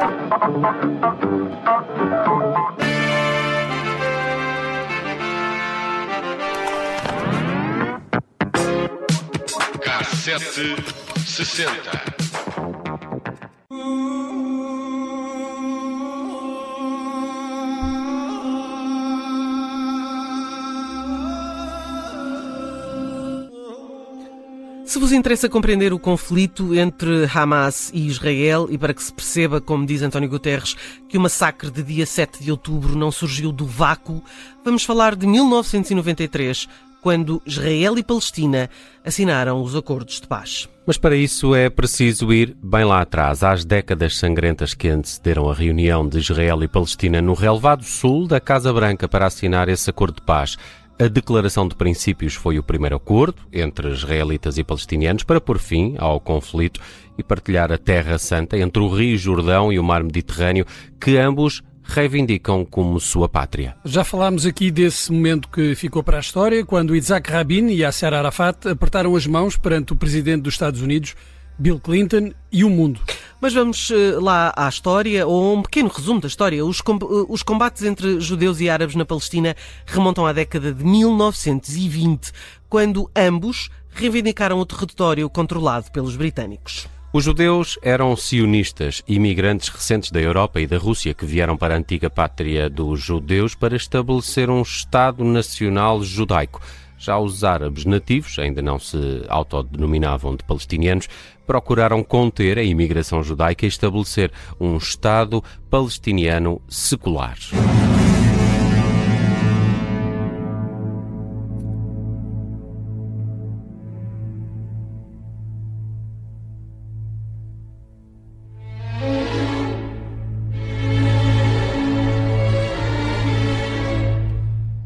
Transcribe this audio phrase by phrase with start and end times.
[0.00, 0.80] K760.
[25.00, 29.86] Vos interessa compreender o conflito entre Hamas e Israel e para que se perceba, como
[29.86, 30.76] diz António Guterres,
[31.08, 34.22] que o massacre de dia 7 de outubro não surgiu do vácuo,
[34.62, 36.68] vamos falar de 1993,
[37.00, 38.68] quando Israel e Palestina
[39.02, 40.68] assinaram os acordos de paz.
[40.86, 45.54] Mas para isso é preciso ir bem lá atrás, às décadas sangrentas que antecederam a
[45.54, 50.16] reunião de Israel e Palestina no relevado sul da Casa Branca para assinar esse acordo
[50.16, 50.58] de paz.
[51.00, 55.94] A Declaração de Princípios foi o primeiro acordo entre israelitas e palestinianos para pôr fim
[55.96, 56.78] ao conflito
[57.16, 60.66] e partilhar a Terra Santa entre o Rio Jordão e o Mar Mediterrâneo,
[61.00, 63.74] que ambos reivindicam como sua pátria.
[63.82, 68.12] Já falámos aqui desse momento que ficou para a história, quando Isaac Rabin e Yasser
[68.12, 71.14] Arafat apertaram as mãos perante o presidente dos Estados Unidos,
[71.60, 73.00] Bill Clinton, e o mundo.
[73.40, 76.64] Mas vamos eh, lá à história, ou um pequeno resumo da história.
[76.64, 79.54] Os, com, eh, os combates entre judeus e árabes na Palestina
[79.86, 82.32] remontam à década de 1920,
[82.68, 86.88] quando ambos reivindicaram o território controlado pelos britânicos.
[87.12, 91.76] Os judeus eram sionistas, imigrantes recentes da Europa e da Rússia que vieram para a
[91.76, 96.62] antiga pátria dos judeus para estabelecer um Estado nacional judaico.
[96.96, 101.08] Já os árabes nativos, ainda não se autodenominavam de palestinianos,
[101.50, 107.36] procuraram conter a imigração judaica e estabelecer um Estado palestiniano secular.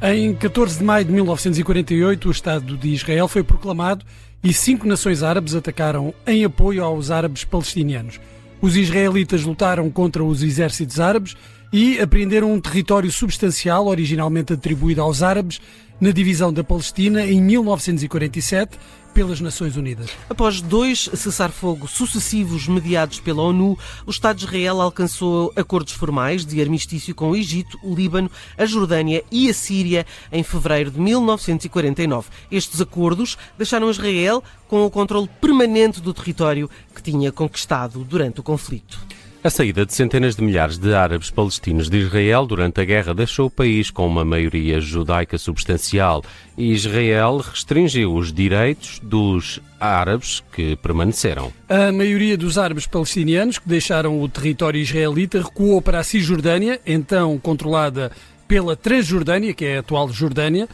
[0.07, 4.05] Em 14 de maio de 1948, o Estado de Israel foi proclamado
[4.43, 8.21] e cinco nações árabes atacaram em apoio aos árabes palestinianos.
[8.61, 11.35] Os israelitas lutaram contra os exércitos árabes
[11.73, 15.59] e apreenderam um território substancial originalmente atribuído aos árabes
[15.99, 18.79] na divisão da Palestina em 1947
[19.15, 20.11] pelas Nações Unidas.
[20.29, 26.61] Após dois cessar-fogo sucessivos mediados pela ONU, o Estado de Israel alcançou acordos formais de
[26.61, 32.29] armistício com o Egito, o Líbano, a Jordânia e a Síria em fevereiro de 1949.
[32.51, 38.43] Estes acordos deixaram Israel com o controle permanente do território que tinha conquistado durante o
[38.43, 38.99] conflito.
[39.45, 43.49] A saída de centenas de milhares de árabes palestinos de Israel durante a guerra deixou
[43.49, 46.25] o país com uma maioria judaica substancial
[46.57, 51.53] e Israel restringiu os direitos dos árabes que permaneceram.
[51.69, 57.39] A maioria dos árabes palestinianos que deixaram o território israelita recuou para a Cisjordânia, então
[57.39, 58.11] controlada
[58.49, 60.67] pela Transjordânia, que é a atual Jordânia,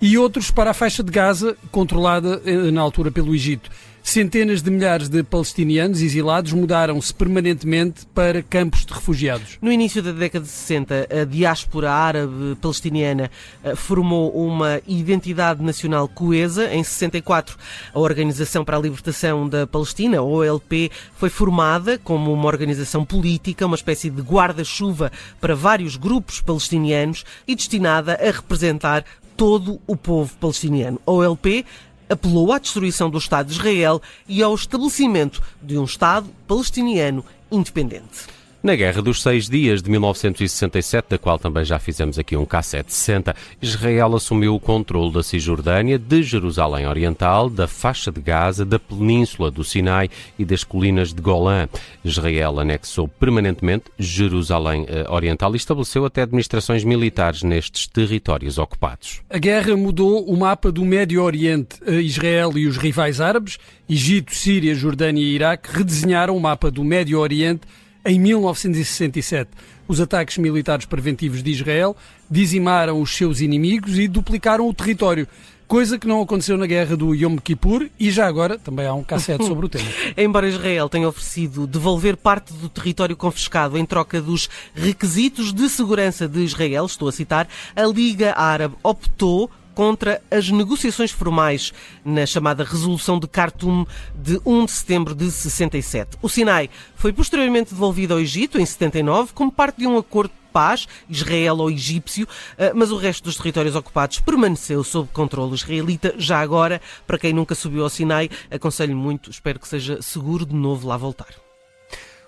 [0.00, 3.70] e outros para a faixa de Gaza, controlada eh, na altura pelo Egito.
[4.06, 9.56] Centenas de milhares de palestinianos exilados mudaram-se permanentemente para campos de refugiados.
[9.62, 13.30] No início da década de 60, a diáspora árabe palestiniana
[13.64, 16.72] eh, formou uma identidade nacional coesa.
[16.72, 17.56] Em 64,
[17.94, 23.74] a Organização para a Libertação da Palestina, OLP, foi formada como uma organização política, uma
[23.74, 25.10] espécie de guarda-chuva
[25.40, 29.02] para vários grupos palestinianos e destinada a representar
[29.34, 31.00] todo o povo palestiniano.
[31.06, 31.64] A OLP
[32.08, 38.33] apelou à destruição do Estado de Israel e ao estabelecimento de um Estado palestiniano independente.
[38.64, 43.36] Na Guerra dos Seis Dias de 1967, da qual também já fizemos aqui um K760,
[43.60, 49.50] Israel assumiu o controle da Cisjordânia, de Jerusalém Oriental, da faixa de Gaza, da península
[49.50, 50.08] do Sinai
[50.38, 51.68] e das colinas de Golã.
[52.02, 59.20] Israel anexou permanentemente Jerusalém eh, Oriental e estabeleceu até administrações militares nestes territórios ocupados.
[59.28, 61.76] A guerra mudou o mapa do Médio Oriente.
[61.86, 67.18] Israel e os rivais árabes, Egito, Síria, Jordânia e Iraque, redesenharam o mapa do Médio
[67.20, 67.66] Oriente
[68.04, 69.50] em 1967,
[69.88, 71.96] os ataques militares preventivos de Israel
[72.30, 75.26] dizimaram os seus inimigos e duplicaram o território
[75.66, 79.02] coisa que não aconteceu na guerra do Yom Kippur e já agora também há um
[79.02, 79.88] cassete sobre o tema.
[80.16, 86.28] Embora Israel tenha oferecido devolver parte do território confiscado em troca dos requisitos de segurança
[86.28, 91.72] de Israel, estou a citar, a Liga Árabe optou contra as negociações formais
[92.04, 93.84] na chamada Resolução de Khartoum
[94.14, 96.16] de 1 de setembro de 67.
[96.22, 100.44] O Sinai foi posteriormente devolvido ao Egito em 79 como parte de um acordo de
[100.52, 106.14] paz israel ou egípcio, eh, mas o resto dos territórios ocupados permaneceu sob controle israelita.
[106.16, 110.54] Já agora, para quem nunca subiu ao Sinai, aconselho muito, espero que seja seguro de
[110.54, 111.43] novo lá voltar.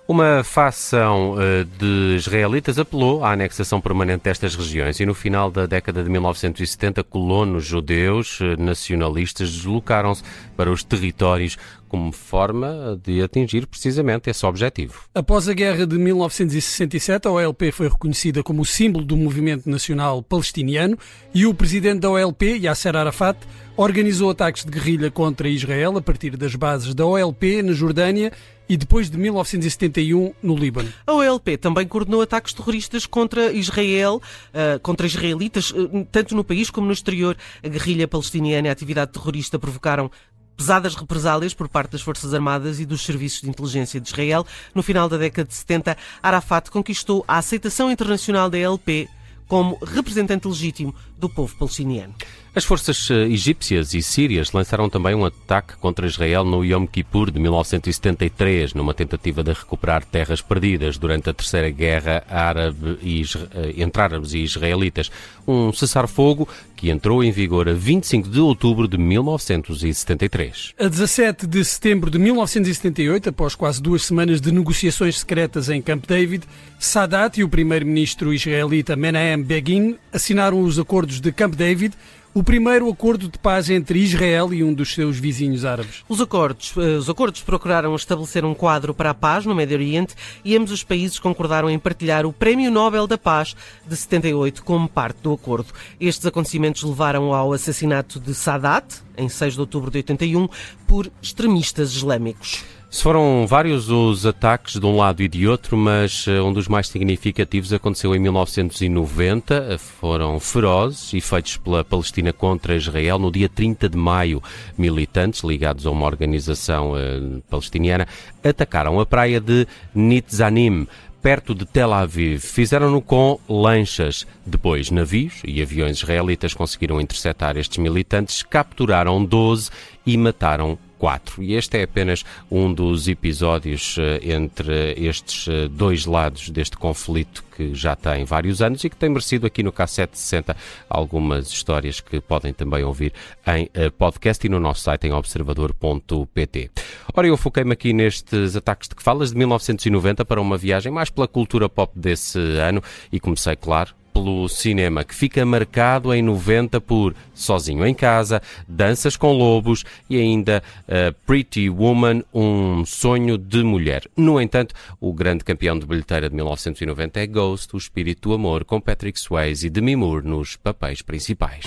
[0.08, 5.66] Uma facção uh, de israelitas apelou à anexação permanente destas regiões e no final da
[5.66, 10.22] década de 1970 colonos judeus uh, nacionalistas deslocaram-se
[10.56, 11.58] para os territórios
[11.88, 15.02] como forma de atingir precisamente esse objetivo.
[15.12, 20.96] Após a guerra de 1967, a OLP foi reconhecida como símbolo do movimento nacional palestiniano
[21.34, 23.38] e o presidente da OLP, Yasser Arafat,
[23.76, 28.32] organizou ataques de guerrilha contra Israel a partir das bases da OLP na Jordânia
[28.68, 30.92] e depois de 1971 no Líbano.
[31.06, 36.70] A OLP também coordenou ataques terroristas contra Israel, uh, contra israelitas, uh, tanto no país
[36.70, 37.36] como no exterior.
[37.62, 40.10] A guerrilha palestiniana e a atividade terrorista provocaram
[40.56, 44.46] pesadas represálias por parte das Forças Armadas e dos serviços de inteligência de Israel.
[44.74, 49.08] No final da década de 70, Arafat conquistou a aceitação internacional da LP
[49.46, 52.14] como representante legítimo do povo palestiniano.
[52.56, 57.30] As forças eh, egípcias e sírias lançaram também um ataque contra Israel no Yom Kippur
[57.30, 63.22] de 1973, numa tentativa de recuperar terras perdidas durante a Terceira Guerra árabe e,
[63.52, 65.10] eh, entre árabes e israelitas.
[65.46, 70.72] Um cessar-fogo que entrou em vigor a 25 de outubro de 1973.
[70.78, 76.04] A 17 de setembro de 1978, após quase duas semanas de negociações secretas em Camp
[76.06, 76.44] David,
[76.78, 81.94] Sadat e o primeiro-ministro israelita Menahem Begin assinaram os acordos de Camp David
[82.36, 86.04] o primeiro acordo de paz entre Israel e um dos seus vizinhos árabes.
[86.06, 90.14] Os acordos, eh, os acordos procuraram estabelecer um quadro para a paz no Médio Oriente
[90.44, 93.56] e ambos os países concordaram em partilhar o Prémio Nobel da Paz
[93.88, 95.72] de 78 como parte do acordo.
[95.98, 100.46] Estes acontecimentos levaram ao assassinato de Sadat, em 6 de outubro de 81,
[100.86, 102.62] por extremistas islâmicos.
[102.90, 106.88] Foram vários os ataques de um lado e de outro, mas uh, um dos mais
[106.88, 109.78] significativos aconteceu em 1990.
[109.78, 114.42] Foram ferozes e feitos pela Palestina contra Israel no dia 30 de maio.
[114.76, 118.08] Militantes ligados a uma organização uh, palestiniana
[118.42, 120.88] atacaram a praia de Nitzanim
[121.22, 122.40] perto de Tel Aviv.
[122.40, 124.26] Fizeram-no com lanchas.
[124.44, 129.70] Depois, navios e aviões israelitas conseguiram interceptar estes militantes, capturaram 12
[130.06, 131.42] e mataram 4.
[131.42, 137.44] E este é apenas um dos episódios eh, entre estes eh, dois lados deste conflito
[137.56, 140.54] que já tem vários anos e que tem merecido aqui no K760
[140.88, 143.12] algumas histórias que podem também ouvir
[143.46, 146.70] em eh, podcast e no nosso site em observador.pt.
[147.14, 151.10] Ora, eu foquei-me aqui nestes ataques de que falas de 1990 para uma viagem mais
[151.10, 156.80] pela cultura pop desse ano e comecei, claro, pelo cinema, que fica marcado em 90
[156.80, 163.62] por Sozinho em Casa, Danças com Lobos e ainda uh, Pretty Woman, Um Sonho de
[163.62, 164.04] Mulher.
[164.16, 168.64] No entanto, o grande campeão de bilheteira de 1990 é Ghost, O Espírito do Amor,
[168.64, 171.66] com Patrick Swayze e Demi Moore nos papéis principais.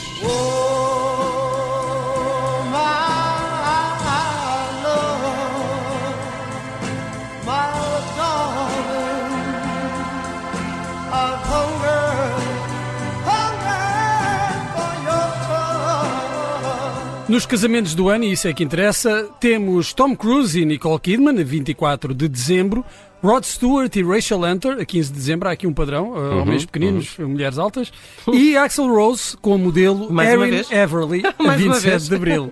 [17.40, 21.40] Nos casamentos do ano, e isso é que interessa, temos Tom Cruise e Nicole Kidman,
[21.40, 22.84] a 24 de dezembro,
[23.24, 26.66] Rod Stewart e Rachel Hunter, a 15 de dezembro, há aqui um padrão, uhum, homens
[26.66, 27.30] pequeninos, uhum.
[27.30, 27.94] mulheres altas,
[28.34, 32.52] e Axel Rose com o modelo Mais Erin Everly, a 27 de abril.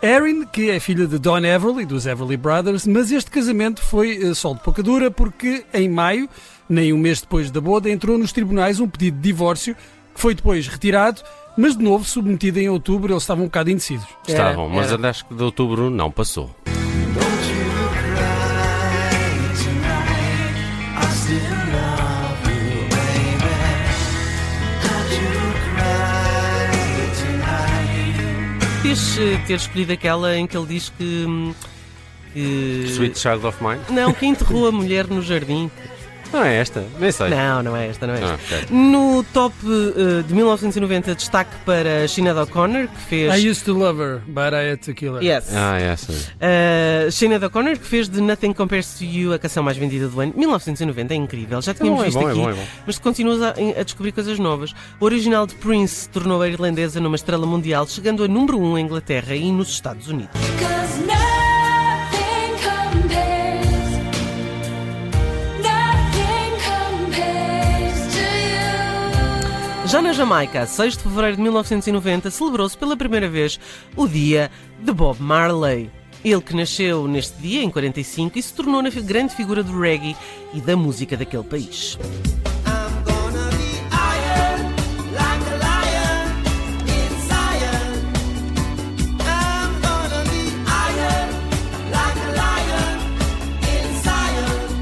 [0.00, 4.36] Erin, que é filha de Don Everly, dos Everly Brothers, mas este casamento foi uh,
[4.36, 6.28] só de pouca dura porque em maio,
[6.68, 9.74] nem um mês depois da boda, entrou nos tribunais um pedido de divórcio
[10.14, 11.22] que foi depois retirado
[11.58, 14.06] mas de novo submetida em outubro, eles estavam um bocado indecisos.
[14.28, 15.10] Estavam, era, mas era.
[15.10, 16.48] acho que de outubro não passou.
[28.80, 31.24] Fiz eh, ter escolhido aquela em que ele diz que.
[31.26, 31.52] Hum,
[32.32, 32.84] que...
[32.86, 33.80] Sweet Child of Mine?
[33.90, 35.68] Não, que enterrou a mulher no jardim.
[36.32, 36.84] Não é esta?
[36.98, 37.30] Nem sei.
[37.30, 38.32] Não, não é esta, não é esta.
[38.32, 38.76] Ah, okay.
[38.76, 43.34] No top uh, de 1990, destaque para Sinead O'Connor, que fez.
[43.34, 45.22] I used to love her, but I had to kill her.
[45.22, 45.50] Yes.
[45.54, 46.12] Ah, essa.
[46.12, 50.20] Uh, Sinead O'Connor, que fez de Nothing Compares to You a canção mais vendida do
[50.20, 50.32] ano.
[50.36, 52.64] 1990 é incrível, já tínhamos é visto bom, aqui, é bom, é bom.
[52.86, 54.74] mas continuas a, a, descobrir coisas novas.
[55.00, 58.84] O original de Prince tornou a irlandesa numa estrela mundial, chegando a número 1 em
[58.84, 60.38] Inglaterra e nos Estados Unidos.
[69.88, 73.58] Já na Jamaica, 6 de fevereiro de 1990, celebrou-se pela primeira vez
[73.96, 75.90] o dia de Bob Marley.
[76.22, 80.14] Ele que nasceu neste dia, em 45, e se tornou na grande figura do reggae
[80.52, 81.96] e da música daquele país.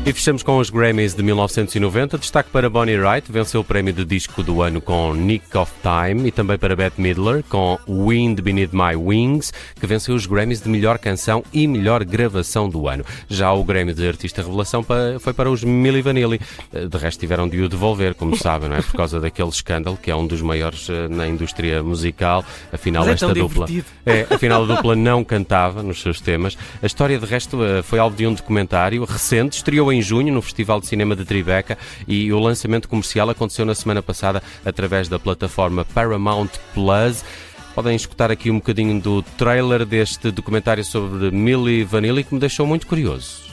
[0.07, 2.19] E fechamos com os Grammys de 1990.
[2.19, 6.29] Destaque para Bonnie Wright, venceu o prémio de disco do ano com Nick of Time
[6.29, 10.69] e também para Bette Midler com Wind Beneath My Wings, que venceu os Grammys de
[10.69, 13.05] melhor canção e melhor gravação do ano.
[13.29, 14.87] Já o Grammy de artista revelação
[15.19, 16.41] foi para os Milli Vanilli.
[16.73, 18.83] Eh, de resto tiveram de o devolver, como sabem, não é?
[18.83, 22.45] Por causa daquele escândalo que é um dos maiores eh, na indústria musical.
[22.73, 23.67] Afinal, é esta dupla,
[24.07, 26.57] é, afinal a dupla não cantava nos seus temas.
[26.81, 30.33] A história de resto eh, foi alvo de um documentário recente, estreou em em junho
[30.33, 35.09] no Festival de Cinema de Tribeca e o lançamento comercial aconteceu na semana passada através
[35.09, 37.25] da plataforma Paramount Plus.
[37.75, 42.67] Podem escutar aqui um bocadinho do trailer deste documentário sobre Milli Vanilli que me deixou
[42.67, 43.45] muito curioso.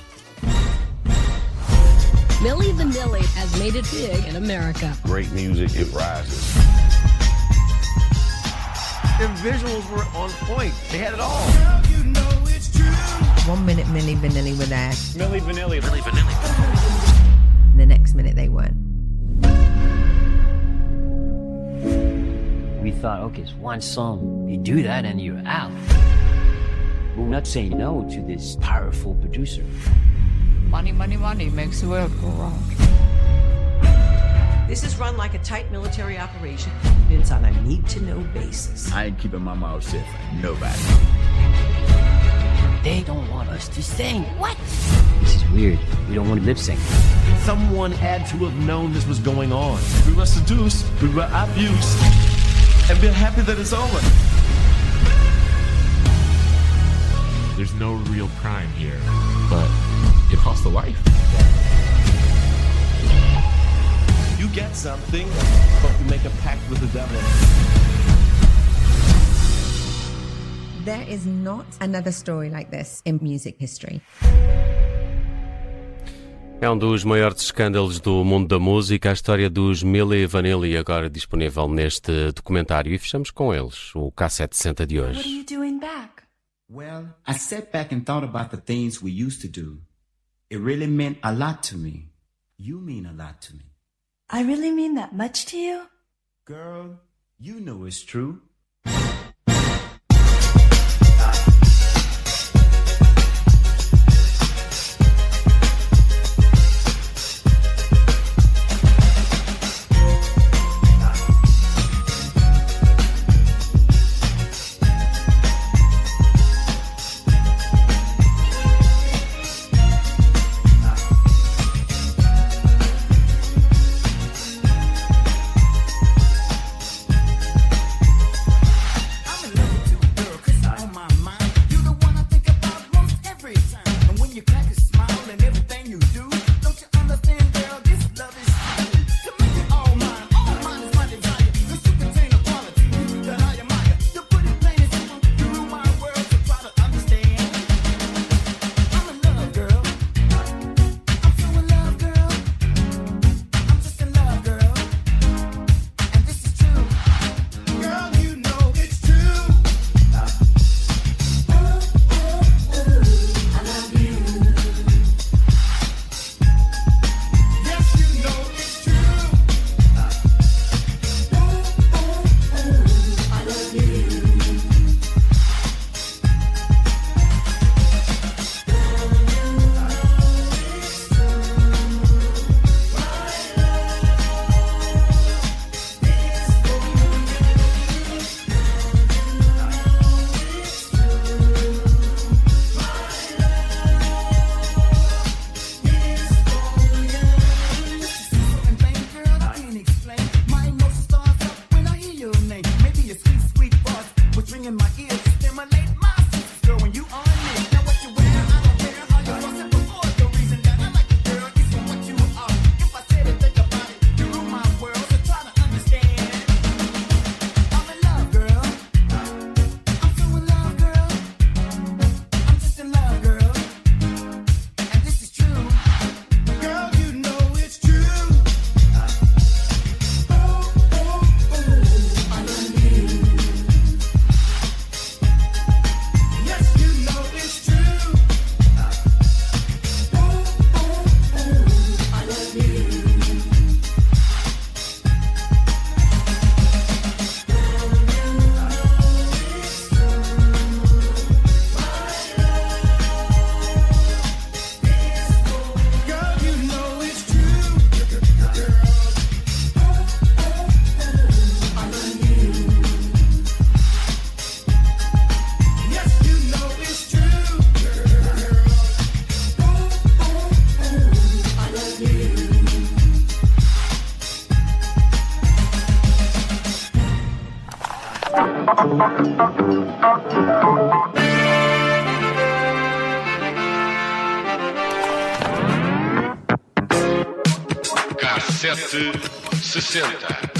[2.41, 4.91] Milli Vanilli has made it big in America.
[5.05, 6.53] Great music, it rises.
[9.17, 10.73] The visuals were on point.
[10.91, 11.92] They had it all.
[13.45, 14.91] One minute Milli Vanilli were there.
[14.91, 15.81] Milli Vanilli.
[15.81, 16.33] Milli Vanilli.
[17.71, 18.77] And the next minute they weren't.
[22.81, 24.47] We thought, okay, it's one song.
[24.47, 25.73] You do that and you're out.
[27.17, 29.65] We're not saying no to this powerful producer.
[30.67, 32.63] Money, money, money makes the world go round.
[34.69, 36.71] This is run like a tight military operation.
[37.09, 38.89] It's on a need to know basis.
[38.93, 40.79] I ain't keeping my mouth shut for nobody.
[42.83, 44.23] They don't want us to sing.
[44.37, 44.57] What?
[45.21, 45.79] This is weird.
[46.09, 46.79] We don't want to lip sync.
[47.45, 49.79] Someone had to have known this was going on.
[50.05, 51.97] We were seduced, we were abused,
[52.89, 53.99] and we're happy that it's over.
[57.55, 58.99] There's no real crime here,
[59.49, 59.69] but
[60.29, 60.99] it costs a life.
[64.37, 65.29] You get something,
[65.81, 67.92] but you make a pact with the devil.
[70.85, 74.01] There is not another story like this in music history.
[76.59, 81.09] É um dos maiores escândalos do mundo da música, a história dos Milli Vanilli, agora
[81.09, 82.93] disponível neste documentário.
[82.93, 85.19] E fechamos com eles, o K760 de hoje.
[85.19, 86.23] What are you doing back?
[86.69, 89.79] Well, I sat back and thought about the things we used to do.
[90.49, 92.09] It really meant a lot to me.
[92.57, 93.71] You mean a lot to me.
[94.29, 95.83] I really mean that much to you?
[96.45, 96.99] Girl,
[97.39, 98.41] you know it's true.
[204.83, 205.32] my ears.
[288.17, 289.11] Cassete
[289.61, 290.52] sessenta.